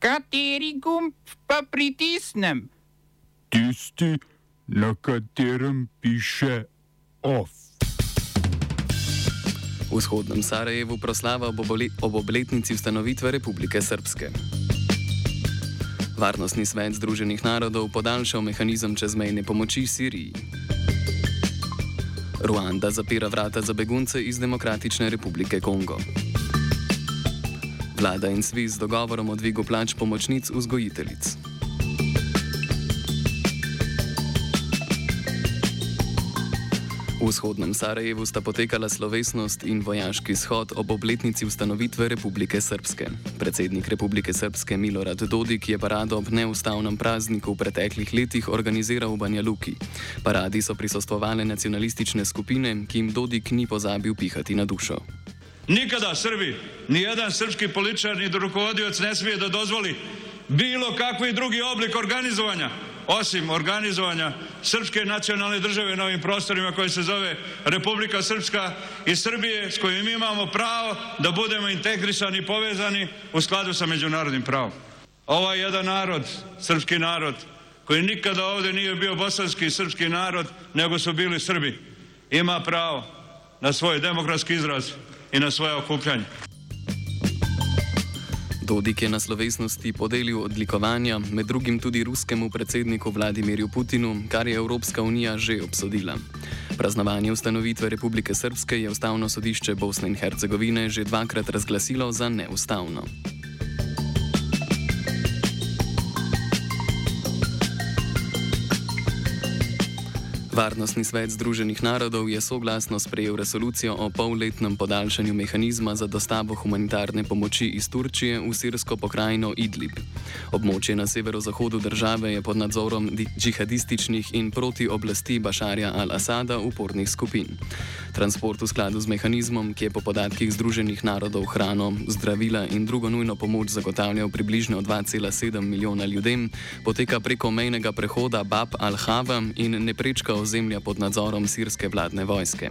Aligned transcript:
Kateri 0.00 0.80
gumb 0.80 1.12
pa 1.46 1.60
pritisnem? 1.70 2.68
Tisti, 3.52 4.16
na 4.66 4.94
katerem 4.96 5.88
piše 6.00 6.64
OF. 7.22 7.50
V 9.92 9.96
vzhodnem 9.96 10.40
Sarajevu 10.42 10.96
proslava 10.96 11.52
ob 12.00 12.14
obletnici 12.14 12.74
ustanovitve 12.74 13.30
Republike 13.30 13.82
Srpske. 13.82 14.32
Varnostni 16.16 16.64
svet 16.64 16.96
Združenih 16.96 17.44
narodov 17.44 17.92
podaljšal 17.92 18.40
mehanizem 18.40 18.96
čezmejne 18.96 19.44
pomoči 19.44 19.84
Siriji. 19.84 20.32
Ruanda 22.40 22.88
zapira 22.88 23.28
vrata 23.28 23.60
za 23.60 23.76
begunce 23.76 24.22
iz 24.22 24.40
Demokratične 24.40 25.10
republike 25.12 25.60
Kongo. 25.60 26.00
Vlada 28.00 28.32
in 28.32 28.40
svi 28.40 28.64
z 28.64 28.80
dogovorom 28.80 29.28
o 29.28 29.36
dvigu 29.36 29.60
plač 29.60 29.92
pomočnic 29.92 30.48
vzgojiteljic. 30.48 31.36
V 37.20 37.28
vzhodnem 37.28 37.76
Sarajevu 37.76 38.24
sta 38.24 38.40
potekala 38.40 38.88
slovesnost 38.88 39.68
in 39.68 39.84
vojaški 39.84 40.32
shod 40.32 40.72
ob 40.80 40.96
obletnici 40.96 41.44
ustanovitve 41.44 42.08
Republike 42.16 42.56
Srpske. 42.60 43.12
Predsednik 43.36 43.92
Republike 43.92 44.32
Srpske 44.32 44.80
Milorad 44.80 45.20
Dodik 45.20 45.68
je 45.68 45.76
parado 45.76 46.16
ob 46.16 46.32
neustavnem 46.32 46.96
prazniku 46.96 47.52
v 47.52 47.68
preteklih 47.68 48.08
letih 48.16 48.48
organiziral 48.48 49.12
v 49.12 49.20
Banja 49.20 49.44
Luki. 49.44 49.76
Paradi 50.24 50.64
so 50.64 50.72
prisostvovale 50.72 51.44
nacionalistične 51.44 52.24
skupine, 52.24 52.88
ki 52.88 52.98
jim 52.98 53.12
Dodik 53.12 53.52
ni 53.52 53.68
pozabil 53.68 54.16
pihati 54.16 54.56
na 54.56 54.64
dušo. 54.64 55.04
Nikada 55.68 56.14
Srbi, 56.14 56.56
ni 56.88 57.00
jedan 57.00 57.32
srpski 57.32 57.68
političar 57.68 58.16
ni 58.16 58.28
rukovodioc 58.28 58.98
ne 58.98 59.14
smije 59.14 59.36
da 59.36 59.48
dozvoli 59.48 59.96
bilo 60.48 60.96
kakvi 60.96 61.32
drugi 61.32 61.62
oblik 61.62 61.96
organizovanja 61.96 62.70
osim 63.06 63.50
organizovanja 63.50 64.32
srpske 64.62 65.04
nacionalne 65.04 65.60
države 65.60 65.96
na 65.96 66.04
ovim 66.04 66.20
prostorima 66.20 66.72
koje 66.72 66.88
se 66.88 67.02
zove 67.02 67.36
Republika 67.64 68.22
Srpska 68.22 68.72
i 69.06 69.16
Srbije 69.16 69.70
s 69.70 69.78
kojim 69.78 70.08
imamo 70.08 70.46
pravo 70.46 70.96
da 71.18 71.30
budemo 71.30 71.68
integrisani 71.68 72.38
i 72.38 72.46
povezani 72.46 73.08
u 73.32 73.40
skladu 73.40 73.74
sa 73.74 73.86
međunarodnim 73.86 74.42
pravom. 74.42 74.72
Ovaj 75.26 75.60
jedan 75.60 75.86
narod, 75.86 76.22
srpski 76.60 76.98
narod, 76.98 77.34
koji 77.84 78.02
nikada 78.02 78.44
ovdje 78.44 78.72
nije 78.72 78.94
bio 78.94 79.14
bosanski 79.14 79.70
srpski 79.70 80.08
narod, 80.08 80.46
nego 80.74 80.98
su 80.98 81.12
bili 81.12 81.40
Srbi, 81.40 81.78
ima 82.30 82.60
pravo 82.60 83.04
na 83.60 83.72
svoj 83.72 83.98
demokratski 83.98 84.54
izraz 84.54 84.90
i 85.32 85.40
na 85.40 85.50
svoje 85.50 85.74
okupljanje. 85.74 86.24
Dodik 88.62 89.02
je 89.02 89.08
na 89.08 89.20
slovesnosti 89.20 89.92
podelil 89.92 90.42
odlikovanja, 90.42 91.18
med 91.18 91.46
drugim 91.46 91.78
tudi 91.78 92.04
ruskemu 92.04 92.50
predsedniku 92.50 93.10
Vladimirju 93.10 93.68
Putinu, 93.68 94.22
kar 94.28 94.48
je 94.48 94.54
Evropska 94.54 95.02
unija 95.02 95.38
že 95.38 95.62
obsodila. 95.62 96.14
Praznovanje 96.78 97.32
ustanovitve 97.32 97.88
Republike 97.88 98.34
Srpske 98.34 98.82
je 98.82 98.90
Ustavno 98.90 99.28
sodišče 99.28 99.74
Bosne 99.74 100.08
in 100.08 100.14
Hercegovine 100.14 100.88
že 100.88 101.04
dvakrat 101.04 101.50
razglasilo 101.50 102.12
za 102.12 102.28
neustavno. 102.28 103.02
Varnostni 110.60 111.08
svet 111.08 111.32
Združenih 111.32 111.80
narodov 111.80 112.28
je 112.28 112.36
soglasno 112.36 113.00
sprejel 113.00 113.32
resolucijo 113.32 113.96
o 113.96 114.12
polletnem 114.12 114.76
podaljšanju 114.76 115.32
mehanizma 115.32 115.96
za 115.96 116.04
dostavo 116.06 116.54
humanitarne 116.54 117.24
pomoči 117.24 117.80
iz 117.80 117.88
Turčije 117.88 118.44
v 118.44 118.52
sirsko 118.52 119.00
pokrajino 119.00 119.54
Idlib. 119.56 119.96
Območje 120.52 120.92
na 121.00 121.06
severozahodu 121.08 121.80
države 121.80 122.32
je 122.36 122.42
pod 122.44 122.60
nadzorom 122.60 123.08
džihadističnih 123.40 124.34
in 124.36 124.50
proti 124.50 124.84
oblasti 124.88 125.38
Bašarja 125.38 125.94
al-Asada 125.96 126.60
upornih 126.60 127.08
skupin. 127.08 127.56
Transport 128.12 128.60
v 128.60 128.68
skladu 128.68 129.00
z 129.00 129.08
mehanizmom, 129.08 129.72
ki 129.72 129.88
je 129.88 129.94
po 129.96 130.04
podatkih 130.04 130.52
Združenih 130.52 131.00
narodov 131.04 131.48
hrano, 131.56 131.96
zdravila 132.04 132.66
in 132.68 132.84
drugo 132.84 133.08
nujno 133.08 133.32
pomoč 133.32 133.72
zagotavljal 133.72 134.28
približno 134.28 134.82
2,7 134.84 135.60
milijona 135.60 136.04
ljudem, 136.04 136.50
poteka 136.84 137.20
preko 137.20 137.48
mejnega 137.50 137.96
prehoda 137.96 138.44
Bab 138.44 138.76
al-Hava 138.76 139.40
in 139.56 139.80
ne 139.84 139.94
prečka 139.94 140.34
oziroma 140.34 140.49
ozemlja 140.50 140.80
pod 140.80 140.98
nadzorom 140.98 141.46
sirske 141.46 141.88
vladne 141.88 142.24
vojske. 142.24 142.70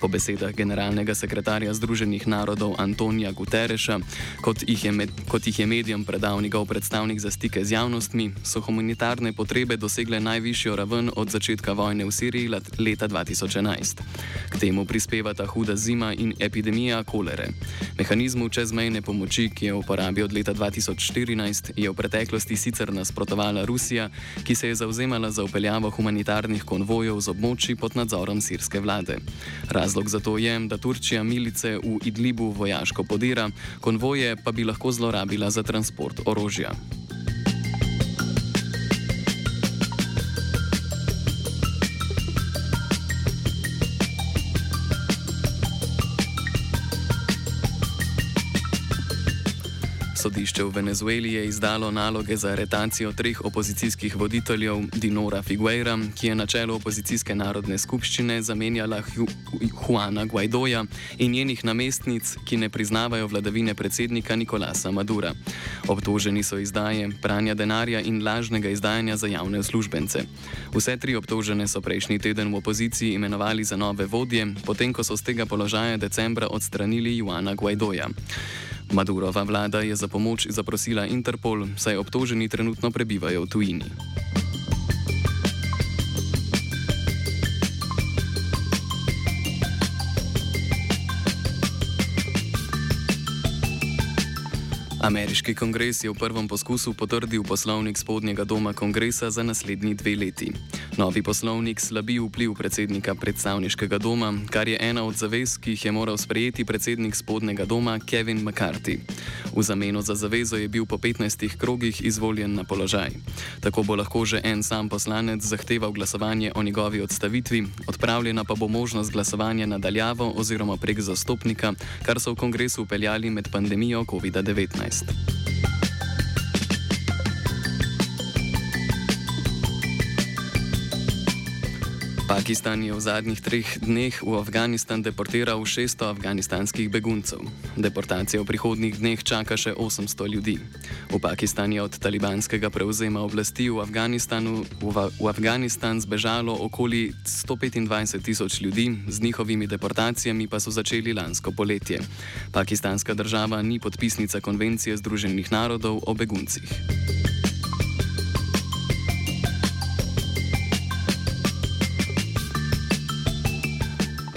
Po 0.00 0.06
besedah 0.08 0.54
generalnega 0.54 1.14
sekretarja 1.14 1.74
Združenih 1.74 2.22
narodov 2.30 2.76
Antonija 2.78 3.32
Gutereša, 3.32 3.98
kot 4.46 4.62
jih 4.62 4.84
je, 4.84 4.92
med, 4.92 5.10
kot 5.26 5.46
jih 5.46 5.58
je 5.58 5.66
medijem 5.66 6.04
predal 6.04 6.38
njegov 6.38 6.68
predstavnik 6.70 7.18
za 7.18 7.30
stike 7.30 7.64
z 7.64 7.74
javnostmi, 7.74 8.30
so 8.44 8.60
humanitarne 8.62 9.32
potrebe 9.32 9.76
dosegle 9.76 10.20
najvišjo 10.20 10.76
raven 10.76 11.10
od 11.16 11.30
začetka 11.34 11.72
vojne 11.72 12.06
v 12.06 12.14
Siriji 12.14 12.48
leta 12.78 13.08
2011. 13.08 14.06
K 14.50 14.60
temu 14.60 14.86
prispevata 14.86 15.46
huda 15.46 15.74
zima 15.76 16.12
in 16.14 16.30
epidemija 16.38 17.02
kolere. 17.02 17.48
Mehanizmu 17.98 18.48
čezmejne 18.48 19.02
pomoči, 19.02 19.48
ki 19.50 19.66
je 19.66 19.72
v 19.72 19.82
uporabi 19.82 20.22
od 20.22 20.32
leta 20.32 20.54
2014, 20.54 21.74
je 21.74 21.90
v 21.90 21.94
preteklosti 21.94 22.56
sicer 22.56 22.94
nasprotovala 22.94 23.64
Rusija, 23.66 24.10
ki 24.44 24.54
se 24.54 24.68
je 24.68 24.74
zauzemala 24.74 25.30
za 25.30 25.42
upeljavo 25.42 25.90
humanitarnih 25.90 26.62
konvojev 26.62 27.05
z 27.20 27.28
območji 27.28 27.76
pod 27.76 27.96
nadzorom 27.96 28.40
sirske 28.40 28.80
vlade. 28.80 29.18
Razlog 29.70 30.08
za 30.08 30.20
to 30.20 30.38
je, 30.38 30.58
da 30.68 30.76
Turčija 30.76 31.22
milice 31.22 31.76
v 31.78 31.98
Idlibu 32.04 32.50
vojaško 32.50 33.04
podira, 33.04 33.50
konvoje 33.80 34.36
pa 34.36 34.52
bi 34.52 34.64
lahko 34.64 34.92
zlorabila 34.92 35.50
za 35.50 35.62
transport 35.62 36.20
orožja. 36.26 36.74
Sodišče 50.26 50.64
v 50.64 50.74
Venezueli 50.74 51.32
je 51.32 51.46
izdalo 51.46 51.90
naloge 51.90 52.36
za 52.36 52.48
aretacijo 52.48 53.12
treh 53.12 53.44
opozicijskih 53.44 54.16
voditeljev 54.16 54.76
Dinora 54.92 55.42
Figueira, 55.42 55.98
ki 56.18 56.26
je 56.26 56.34
na 56.34 56.46
čelu 56.46 56.74
opozicijske 56.74 57.34
narodne 57.34 57.78
skupščine 57.78 58.42
zamenjala 58.42 59.02
Juana 59.86 60.24
Guaidoja 60.24 60.84
in 61.18 61.30
njenih 61.30 61.64
namestnic, 61.64 62.34
ki 62.44 62.56
ne 62.56 62.68
priznavajo 62.68 63.26
vladavine 63.26 63.74
predsednika 63.74 64.36
Nikolasa 64.36 64.90
Madura. 64.90 65.30
Obtoženi 65.88 66.42
so 66.42 66.58
izdaje, 66.58 67.10
pranja 67.22 67.54
denarja 67.54 68.00
in 68.00 68.24
lažnega 68.24 68.68
izdajanja 68.68 69.16
za 69.16 69.26
javne 69.26 69.58
uslužbence. 69.58 70.24
Vse 70.74 70.96
tri 70.96 71.14
obtožene 71.14 71.68
so 71.68 71.80
prejšnji 71.80 72.18
teden 72.18 72.50
v 72.52 72.58
opoziciji 72.58 73.14
imenovali 73.14 73.64
za 73.64 73.76
nove 73.76 74.06
vodje, 74.06 74.54
potem 74.64 74.92
ko 74.92 75.04
so 75.04 75.16
z 75.16 75.22
tega 75.22 75.46
položaja 75.46 75.96
decembra 75.96 76.50
odstranili 76.50 77.16
Juana 77.16 77.54
Guaidoja. 77.54 78.08
Madurova 78.92 79.42
vlada 79.42 79.80
je 79.80 79.96
za 79.96 80.08
pomoč 80.08 80.46
zaprosila 80.50 81.06
Interpol, 81.06 81.66
saj 81.76 81.96
obtoženi 81.96 82.48
trenutno 82.48 82.90
prebivajo 82.90 83.42
v 83.42 83.50
tujini. 83.50 83.88
Ameriški 94.96 95.52
kongres 95.54 96.04
je 96.04 96.10
v 96.10 96.16
prvem 96.16 96.48
poskusu 96.48 96.94
potrdil 96.96 97.44
poslovnik 97.44 97.98
spodnjega 97.98 98.44
doma 98.44 98.72
kongresa 98.72 99.30
za 99.30 99.42
naslednji 99.42 99.94
dve 99.94 100.16
leti. 100.16 100.52
Novi 100.96 101.22
poslovnik 101.22 101.80
slabi 101.80 102.16
vpliv 102.18 102.54
predsednika 102.54 103.14
predstavniškega 103.14 103.98
doma, 103.98 104.32
kar 104.50 104.68
je 104.68 104.78
ena 104.80 105.04
od 105.04 105.14
zavez, 105.14 105.58
ki 105.60 105.76
jih 105.76 105.84
je 105.84 105.92
moral 105.92 106.16
sprejeti 106.16 106.64
predsednik 106.64 107.16
spodnjega 107.16 107.64
doma 107.64 107.98
Kevin 107.98 108.40
McCarthy. 108.40 108.98
V 109.56 109.62
zameno 109.62 110.02
za 110.02 110.14
zavezo 110.14 110.56
je 110.56 110.68
bil 110.68 110.86
po 110.86 110.96
15 110.96 111.56
krogih 111.56 112.04
izvoljen 112.04 112.54
na 112.54 112.64
položaj. 112.64 113.10
Tako 113.60 113.82
bo 113.82 113.96
lahko 113.96 114.24
že 114.24 114.40
en 114.44 114.62
sam 114.62 114.88
poslanec 114.88 115.42
zahteval 115.44 115.92
glasovanje 115.92 116.52
o 116.54 116.62
njegovi 116.62 117.00
odstavitvi, 117.00 117.66
odpravljena 117.88 118.44
pa 118.44 118.54
bo 118.54 118.68
možnost 118.68 119.12
glasovanja 119.12 119.66
nadaljavo 119.66 120.32
oziroma 120.36 120.76
prek 120.76 121.00
zastopnika, 121.00 121.72
kar 122.02 122.20
so 122.20 122.32
v 122.32 122.36
kongresu 122.36 122.82
upeljali 122.82 123.30
med 123.30 123.48
pandemijo 123.52 124.04
COVID-19. 124.04 124.85
2019. 124.90 125.75
Pakistan 132.36 132.84
je 132.84 132.92
v 132.92 133.00
zadnjih 133.00 133.40
treh 133.40 133.64
dneh 133.80 134.12
v 134.20 134.36
Afganistan 134.36 135.00
deportiral 135.00 135.56
600 135.56 136.12
afganistanskih 136.12 136.92
beguncev. 136.92 137.40
Deportacija 137.80 138.44
v 138.44 138.44
prihodnjih 138.44 138.92
dneh 139.00 139.16
čaka 139.24 139.56
še 139.56 139.72
800 139.72 140.28
ljudi. 140.28 140.60
V 141.08 141.16
Pakistan 141.16 141.72
je 141.72 141.80
od 141.80 141.96
talibanskega 141.96 142.68
prevzema 142.68 143.24
oblasti 143.24 143.72
v, 143.72 143.80
v, 143.80 144.96
v 145.16 145.24
Afganistan 145.32 145.96
zbežalo 145.96 146.52
okoli 146.52 147.16
125 147.24 148.20
tisoč 148.20 148.60
ljudi, 148.60 148.92
z 149.08 149.16
njihovimi 149.24 149.64
deportacijami 149.64 150.44
pa 150.44 150.60
so 150.60 150.68
začeli 150.68 151.16
lansko 151.16 151.56
poletje. 151.56 152.04
Pakistanska 152.52 153.16
država 153.16 153.64
ni 153.64 153.80
podpisnica 153.80 154.44
konvencije 154.44 154.92
Združenih 155.00 155.48
narodov 155.48 156.04
o 156.04 156.12
beguncih. 156.12 156.68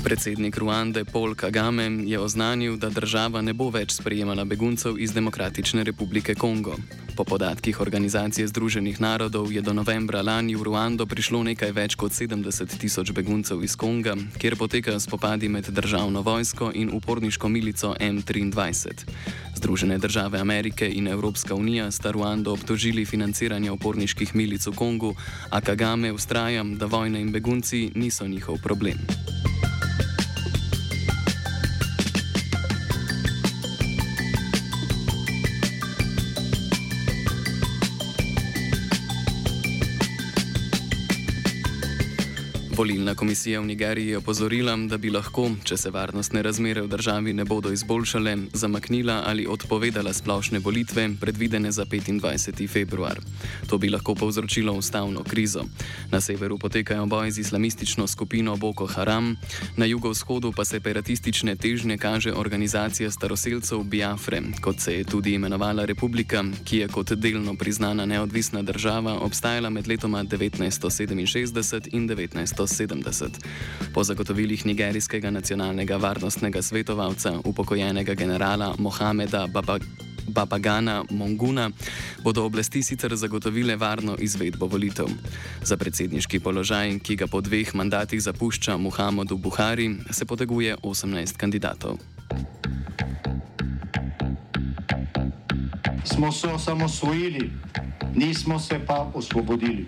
Predsednik 0.10 0.58
Ruande 0.58 1.06
Paul 1.06 1.36
Kagame 1.36 1.86
je 2.10 2.20
oznanil, 2.20 2.78
da 2.82 2.90
država 2.90 3.42
ne 3.46 3.54
bo 3.54 3.68
več 3.70 3.94
sprejemala 3.94 4.42
beguncev 4.42 4.98
iz 4.98 5.14
Demokratične 5.14 5.84
republike 5.86 6.34
Kongo. 6.34 6.74
Po 7.14 7.24
podatkih 7.24 7.78
Organizacije 7.78 8.48
Združenih 8.48 8.98
narodov 8.98 9.54
je 9.54 9.62
do 9.62 9.70
novembra 9.70 10.26
lani 10.26 10.58
v 10.58 10.66
Ruando 10.66 11.06
prišlo 11.06 11.44
nekaj 11.46 11.72
več 11.78 11.94
kot 11.94 12.18
70 12.18 12.74
tisoč 12.82 13.14
beguncev 13.14 13.62
iz 13.62 13.78
Konga, 13.78 14.18
kjer 14.42 14.58
potekajo 14.58 14.98
spopadi 14.98 15.46
med 15.46 15.70
državno 15.70 16.26
vojsko 16.26 16.72
in 16.74 16.90
uporniško 16.90 17.46
milico 17.46 17.94
M23. 18.02 19.06
Združene 19.62 20.02
države 20.02 20.42
Amerike 20.42 20.90
in 20.90 21.08
Evropska 21.08 21.54
unija 21.54 21.92
sta 21.92 22.10
Ruando 22.12 22.58
obtožili 22.58 23.06
financiranja 23.06 23.78
uporniških 23.78 24.34
milic 24.36 24.66
v 24.66 24.74
Kongu, 24.74 25.14
a 25.54 25.62
Kagame 25.62 26.10
ustraja, 26.12 26.66
da 26.66 26.90
vojna 26.90 27.22
in 27.22 27.30
begunci 27.32 27.92
niso 27.94 28.26
njihov 28.28 28.58
problem. 28.58 28.98
Volilna 42.80 43.16
komisija 43.16 43.60
v 43.60 43.66
Nigeriji 43.66 44.08
je 44.08 44.18
opozorila, 44.18 44.78
da 44.88 44.98
bi 44.98 45.10
lahko, 45.12 45.50
če 45.68 45.76
se 45.78 45.90
varnostne 45.92 46.40
razmere 46.42 46.80
v 46.82 46.88
državi 46.88 47.34
ne 47.36 47.44
bodo 47.46 47.74
izboljšale, 47.76 48.38
zamaknila 48.54 49.18
ali 49.28 49.44
odpovedala 49.48 50.14
splošne 50.14 50.62
volitve, 50.64 51.10
predvidene 51.20 51.72
za 51.76 51.84
25. 51.86 52.70
februar. 52.72 53.20
To 53.68 53.78
bi 53.78 53.90
lahko 53.90 54.16
povzročilo 54.16 54.74
ustavno 54.74 55.24
krizo. 55.24 55.66
Na 56.12 56.22
severu 56.22 56.58
potekajo 56.58 57.06
boji 57.06 57.32
z 57.32 57.40
islamistično 57.40 58.08
skupino 58.08 58.56
Boko 58.56 58.88
Haram, 58.88 59.36
na 59.76 59.86
jugovzhodu 59.86 60.54
pa 60.56 60.66
separatistične 60.66 61.56
težnje 61.56 61.98
kaže 61.98 62.34
organizacija 62.34 63.12
staroseljcev 63.12 63.84
Biafre, 63.84 64.42
kot 64.62 64.80
se 64.80 64.94
je 64.94 65.04
tudi 65.04 65.34
imenovala 65.34 65.86
republika, 65.86 66.46
ki 66.64 66.78
je 66.78 66.88
kot 66.88 67.12
delno 67.12 67.58
priznana 67.60 68.06
neodvisna 68.06 68.62
država 68.62 69.20
obstajala 69.20 69.70
med 69.70 69.88
letoma 69.88 70.24
1967 70.24 71.88
in 71.92 72.08
1970. 72.08 72.69
1970. 72.70 73.42
Po 73.94 74.04
zagotovilih 74.04 74.66
nigerijskega 74.66 75.32
nacionalnega 75.32 75.98
varnostnega 75.98 76.62
svetovalca, 76.62 77.40
upokojenega 77.46 78.14
generala 78.14 78.76
Mohameda 78.78 79.48
Baba, 79.48 79.80
Babagana 80.30 81.04
Monguna, 81.10 81.72
bodo 82.24 82.46
oblasti 82.46 82.84
sicer 82.84 83.16
zagotovile 83.16 83.76
varno 83.76 84.16
izvedbo 84.20 84.68
volitev. 84.68 85.10
Za 85.64 85.78
predsedniški 85.78 86.40
položaj, 86.40 87.00
ki 87.00 87.16
ga 87.16 87.28
po 87.28 87.42
dveh 87.42 87.76
mandatih 87.76 88.22
zapušča 88.22 88.78
Muhammadu 88.78 89.38
Buhari, 89.38 89.96
se 90.12 90.26
poteguje 90.26 90.78
18 90.84 91.38
kandidatov. 91.38 91.98
Smo 96.06 96.32
se 96.32 96.48
osamosvojili, 96.48 97.52
nismo 98.16 98.60
se 98.60 98.80
pa 98.88 99.12
osvobodili 99.14 99.88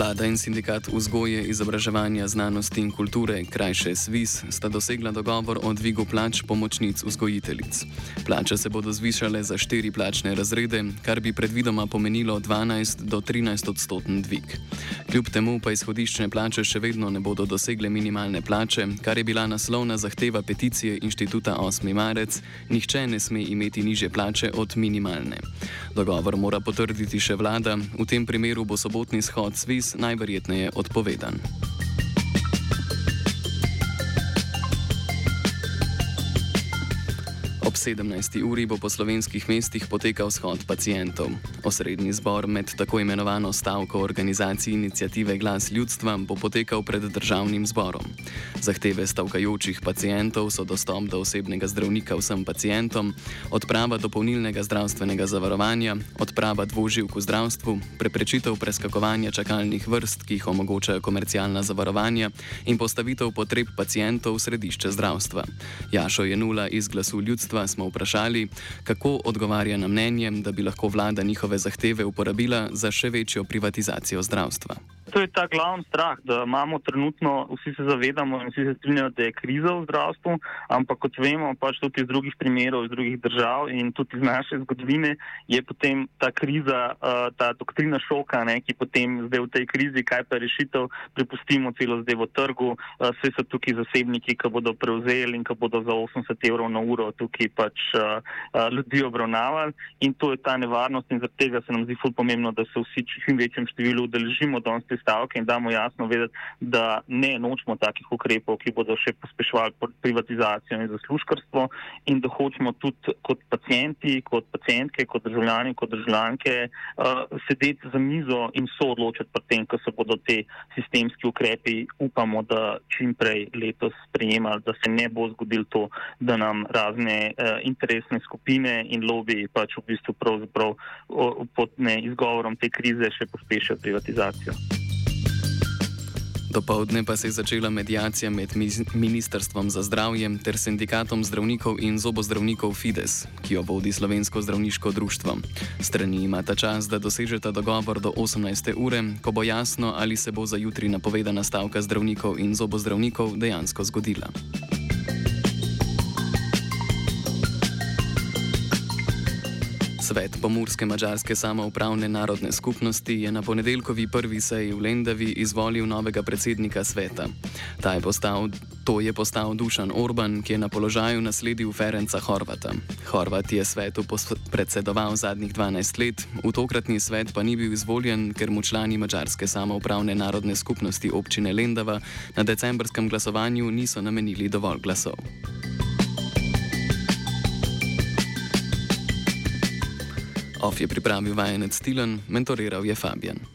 Vlada 0.00 0.24
in 0.24 0.38
sindikat 0.38 0.88
vzgoje, 0.88 1.42
izobraževanja, 1.44 2.28
znanosti 2.28 2.80
in 2.80 2.90
kulture, 2.90 3.44
krajše 3.44 3.90
SWIS, 3.94 4.44
sta 4.48 4.68
dosegla 4.68 5.10
dogovor 5.12 5.58
o 5.62 5.72
dvigu 5.72 6.06
plač 6.08 6.40
pomočnic 6.48 7.02
vzgojiteljic. 7.04 7.84
Plače 8.26 8.56
se 8.56 8.68
bodo 8.68 8.92
zvišale 8.92 9.42
za 9.42 9.58
štiri 9.58 9.90
plačne 9.92 10.34
razrede, 10.34 10.84
kar 11.04 11.20
bi 11.20 11.32
predvidoma 11.32 11.86
pomenilo 11.86 12.40
12 12.40 13.02
do 13.02 13.20
13 13.20 13.70
odstoten 13.70 14.22
dvig. 14.22 14.56
Kljub 15.10 15.28
temu 15.28 15.60
pa 15.60 15.72
izhodiščne 15.76 16.30
plače 16.30 16.64
še 16.64 16.80
vedno 16.80 17.10
ne 17.10 17.20
bodo 17.20 17.44
dosegle 17.44 17.90
minimalne 17.92 18.40
plače, 18.40 18.86
kar 19.04 19.18
je 19.18 19.24
bila 19.24 19.44
naslovna 19.46 19.98
zahteva 20.00 20.42
peticije 20.42 20.98
inštituta 21.02 21.58
8. 21.60 21.92
marec: 21.94 22.40
Nihče 22.70 23.06
ne 23.06 23.20
sme 23.20 23.42
imeti 23.42 23.82
niže 23.82 24.08
plače 24.08 24.50
od 24.54 24.76
minimalne. 24.76 25.36
Dogovor 25.94 26.36
mora 26.36 26.60
potrditi 26.60 27.20
še 27.20 27.36
vlada, 27.36 27.76
v 27.76 28.06
tem 28.06 28.26
primeru 28.26 28.64
bo 28.64 28.76
sobotni 28.76 29.22
shod 29.22 29.52
SWIS 29.52 29.89
najverjetneje 29.98 30.70
odpovedan. 30.74 31.34
Ob 37.70 37.78
17. 37.78 38.42
uri 38.42 38.66
bo 38.66 38.74
po 38.82 38.90
slovenskih 38.90 39.46
mestih 39.46 39.86
potekal 39.86 40.26
shod 40.34 40.66
pacijentov. 40.66 41.30
Osrednji 41.62 42.10
zbor 42.12 42.50
med 42.50 42.66
tako 42.74 42.98
imenovano 42.98 43.52
stavko 43.52 44.02
organizaciji 44.02 44.74
inicijative 44.74 45.38
Glas 45.38 45.70
ljudstva 45.70 46.18
bo 46.18 46.34
potekal 46.34 46.82
pred 46.82 47.02
državnim 47.02 47.66
zborom. 47.66 48.02
Zahteve 48.58 49.06
stavkajočih 49.06 49.80
pacijentov 49.86 50.50
so 50.50 50.64
dostop 50.64 51.04
do 51.04 51.20
osebnega 51.22 51.70
zdravnika 51.70 52.18
vsem 52.18 52.44
pacijentom, 52.44 53.14
odprava 53.50 53.98
dopolnilnega 54.02 54.62
zdravstvenega 54.62 55.26
zavarovanja, 55.26 55.94
odprava 56.18 56.66
dvoživk 56.66 57.14
v 57.16 57.20
zdravstvu, 57.20 57.78
preprečitev 58.02 58.58
preskakovanja 58.58 59.30
čakalnih 59.30 59.88
vrst, 59.88 60.26
ki 60.26 60.34
jih 60.34 60.48
omogočajo 60.48 61.00
komercialna 61.00 61.62
zavarovanja 61.62 62.30
in 62.66 62.78
postavitev 62.78 63.30
potreb 63.30 63.70
pacijentov 63.76 64.34
v 64.34 64.42
središče 64.42 64.90
zdravstva. 64.90 65.46
Jašo 65.92 66.26
je 66.26 66.36
nula 66.36 66.66
iz 66.68 66.88
glasu 66.88 67.22
ljudstva 67.22 67.59
ljudstva 67.60 67.66
smo 67.66 67.88
vprašali, 67.88 68.48
kako 68.84 69.20
odgovarja 69.24 69.76
na 69.76 69.88
mnenje, 69.88 70.30
da 70.30 70.52
bi 70.52 70.62
lahko 70.62 70.88
vlada 70.88 71.22
njihove 71.22 71.58
zahteve 71.58 72.04
uporabila 72.04 72.68
za 72.72 72.90
še 72.90 73.10
večjo 73.10 73.44
privatizacijo 73.44 74.22
zdravstva. 74.22 74.76
To 75.10 75.20
je 75.20 75.26
ta 75.26 75.46
glavni 75.46 75.84
strah, 75.88 76.18
da 76.24 76.42
imamo 76.46 76.78
trenutno, 76.78 77.48
vsi 77.50 77.74
se 77.74 77.84
zavedamo 77.84 78.42
in 78.42 78.48
vsi 78.48 78.64
se 78.64 78.74
strinjajo, 78.78 79.10
da 79.10 79.22
je 79.22 79.32
kriza 79.32 79.72
v 79.74 79.84
zdravstvu, 79.84 80.38
ampak 80.68 80.98
kot 80.98 81.18
vemo, 81.18 81.54
pač 81.60 81.80
tudi 81.82 82.04
iz 82.04 82.06
drugih 82.06 82.34
primerov, 82.38 82.84
iz 82.84 82.90
drugih 82.90 83.16
držav 83.20 83.70
in 83.74 83.92
tudi 83.92 84.16
iz 84.16 84.22
naše 84.22 84.60
zgodovine, 84.62 85.16
je 85.48 85.62
potem 85.62 86.06
ta 86.18 86.30
kriza, 86.30 86.94
uh, 86.94 87.34
ta 87.36 87.52
doktrina 87.52 87.98
šoka, 87.98 88.44
ne, 88.44 88.60
ki 88.60 88.76
potem 88.78 89.26
zdaj 89.26 89.40
v 89.40 89.50
tej 89.56 89.66
krizi, 89.66 90.04
kaj 90.06 90.24
pa 90.30 90.38
rešitev, 90.38 90.86
prepustimo 91.14 91.74
celo 91.74 92.00
zdaj 92.04 92.16
v 92.22 92.30
trgu, 92.30 92.70
vse 93.02 93.34
so 93.34 93.42
tukaj 93.42 93.80
zasebniki, 93.82 94.38
ki 94.38 94.48
bodo 94.48 94.74
prevzeli 94.78 95.34
in 95.34 95.44
ki 95.44 95.58
bodo 95.58 95.82
za 95.82 95.96
80 95.96 96.48
evrov 96.50 96.70
na 96.70 96.80
uro 96.80 97.10
tukaj 97.18 97.49
pač 97.56 97.76
uh, 97.94 98.20
uh, 98.20 98.68
ljudi 98.72 99.02
obravnavali 99.04 99.72
in 100.00 100.14
to 100.14 100.30
je 100.32 100.42
ta 100.42 100.56
nevarnost 100.56 101.10
in 101.10 101.20
zaradi 101.20 101.36
tega 101.36 101.60
se 101.66 101.72
nam 101.72 101.84
zdi 101.84 101.96
ful 102.02 102.12
pomembno, 102.12 102.52
da 102.52 102.64
se 102.64 102.82
vsi 102.82 103.04
čim 103.10 103.38
večjem 103.38 103.66
številu 103.70 104.06
udeležimo 104.08 104.60
danes 104.60 104.84
stavke 105.02 105.38
in 105.38 105.44
damo 105.44 105.70
jasno 105.70 106.06
vedeti, 106.06 106.34
da 106.60 107.00
ne 107.06 107.38
nočemo 107.38 107.76
takih 107.76 108.06
ukrepov, 108.12 108.58
ki 108.62 108.74
bodo 108.76 108.96
še 109.00 109.14
pospeševali 109.22 109.90
privatizacijo 110.02 110.80
in 110.80 110.90
zaslužkarstvo 110.92 111.66
in 112.12 112.20
da 112.20 112.28
hočemo 112.28 112.72
tudi 112.82 113.14
kot 113.26 113.42
pacijenti, 113.52 114.20
kot 114.26 114.46
pacijentke, 114.52 115.06
kot 115.06 115.24
državljani, 115.24 115.74
kot 115.74 115.90
državljanke 115.94 116.54
uh, 116.68 117.24
sedeti 117.48 117.90
za 117.92 117.98
mizo 117.98 118.48
in 118.54 118.68
so 118.76 118.90
odločiti 118.94 119.30
pri 119.32 119.42
tem, 119.48 119.66
ko 119.66 119.78
se 119.84 119.94
bodo 119.96 120.16
te 120.26 120.42
sistemski 120.76 121.28
ukrepi, 121.28 121.76
upamo, 121.98 122.42
da 122.42 122.78
čim 122.92 123.14
prej 123.14 123.48
letos 123.54 123.94
sprejemali, 124.08 124.62
da 124.66 124.74
se 124.80 124.90
ne 124.90 125.08
bo 125.08 125.28
zgodil 125.34 125.64
to, 125.70 125.88
da 126.20 126.36
nam 126.36 126.64
razne 126.70 127.18
uh, 127.32 127.39
interesne 127.62 128.20
skupine 128.24 128.84
in 128.88 129.04
lobiji 129.04 129.48
pač 129.48 129.76
v 129.78 129.86
bistvu 129.92 130.14
pravzaprav 130.18 130.76
pod 131.54 131.70
izgovorom 131.78 132.56
te 132.56 132.70
krize 132.70 133.10
še 133.16 133.26
pospešijo 133.32 133.76
privatizacijo. 133.80 134.54
Dopoldne 136.50 137.04
pa 137.04 137.16
se 137.16 137.28
je 137.28 137.30
začela 137.30 137.70
medijacija 137.70 138.30
med 138.30 138.50
Ministrstvom 138.94 139.70
za 139.70 139.82
zdravje 139.82 140.38
ter 140.44 140.58
sindikatom 140.58 141.24
zdravnikov 141.24 141.78
in 141.78 141.98
zobozdravnikov 141.98 142.74
Fides, 142.74 143.26
ki 143.46 143.54
jo 143.54 143.62
vodi 143.62 143.92
Slovensko 143.92 144.42
zdravniško 144.42 144.90
društvo. 144.90 145.36
Strani 145.80 146.24
imata 146.24 146.54
čas, 146.54 146.88
da 146.88 146.98
dosežeta 146.98 147.50
dogovor 147.50 148.00
do 148.00 148.10
18. 148.16 148.74
ure, 148.76 149.02
ko 149.22 149.30
bo 149.30 149.42
jasno, 149.42 149.94
ali 149.96 150.16
se 150.16 150.32
bo 150.32 150.46
za 150.46 150.56
jutri 150.56 150.88
napovedana 150.88 151.44
stavka 151.44 151.82
zdravnikov 151.82 152.38
in 152.38 152.54
zobozdravnikov 152.54 153.36
dejansko 153.36 153.84
zgodila. 153.84 154.26
Svet 160.10 160.38
Pomorske 160.42 160.86
mađarske 160.86 161.36
samoupravne 161.36 162.08
narodne 162.08 162.52
skupnosti 162.52 163.14
je 163.14 163.32
na 163.32 163.42
ponedeljkovi 163.42 164.08
prvi 164.08 164.40
seji 164.40 164.72
v 164.72 164.80
Lendavi 164.80 165.24
izvolil 165.24 165.86
novega 165.86 166.22
predsednika 166.22 166.84
sveta. 166.84 167.26
Je 167.94 168.00
postal, 168.00 168.48
to 168.84 169.00
je 169.00 169.12
postal 169.12 169.54
Dušan 169.54 169.92
Orban, 169.94 170.42
ki 170.42 170.52
je 170.52 170.58
na 170.58 170.68
položaju 170.68 171.20
nasledil 171.20 171.72
Ferenca 171.72 172.18
Horvata. 172.18 172.72
Horvat 173.06 173.52
je 173.52 173.64
svetu 173.64 174.04
predsedoval 174.50 175.16
zadnjih 175.16 175.52
12 175.52 175.98
let, 175.98 176.26
v 176.44 176.52
tokratni 176.52 177.00
svet 177.00 177.30
pa 177.34 177.42
ni 177.42 177.56
bil 177.56 177.72
izvoljen, 177.72 178.32
ker 178.34 178.50
mu 178.50 178.62
člani 178.62 178.98
mađarske 178.98 179.46
samoupravne 179.46 180.14
narodne 180.14 180.56
skupnosti 180.56 181.10
občine 181.10 181.52
Lendava 181.52 182.00
na 182.36 182.42
decembrskem 182.42 183.08
glasovanju 183.08 183.70
niso 183.70 184.02
namenili 184.02 184.48
dovolj 184.48 184.80
glasov. 184.80 185.14
Of 190.60 190.80
je 190.80 190.88
pripravil 190.88 191.34
vajenec 191.34 191.72
Stilen, 191.72 192.20
mentoriral 192.28 192.84
je 192.84 192.94
Fabian. 192.94 193.50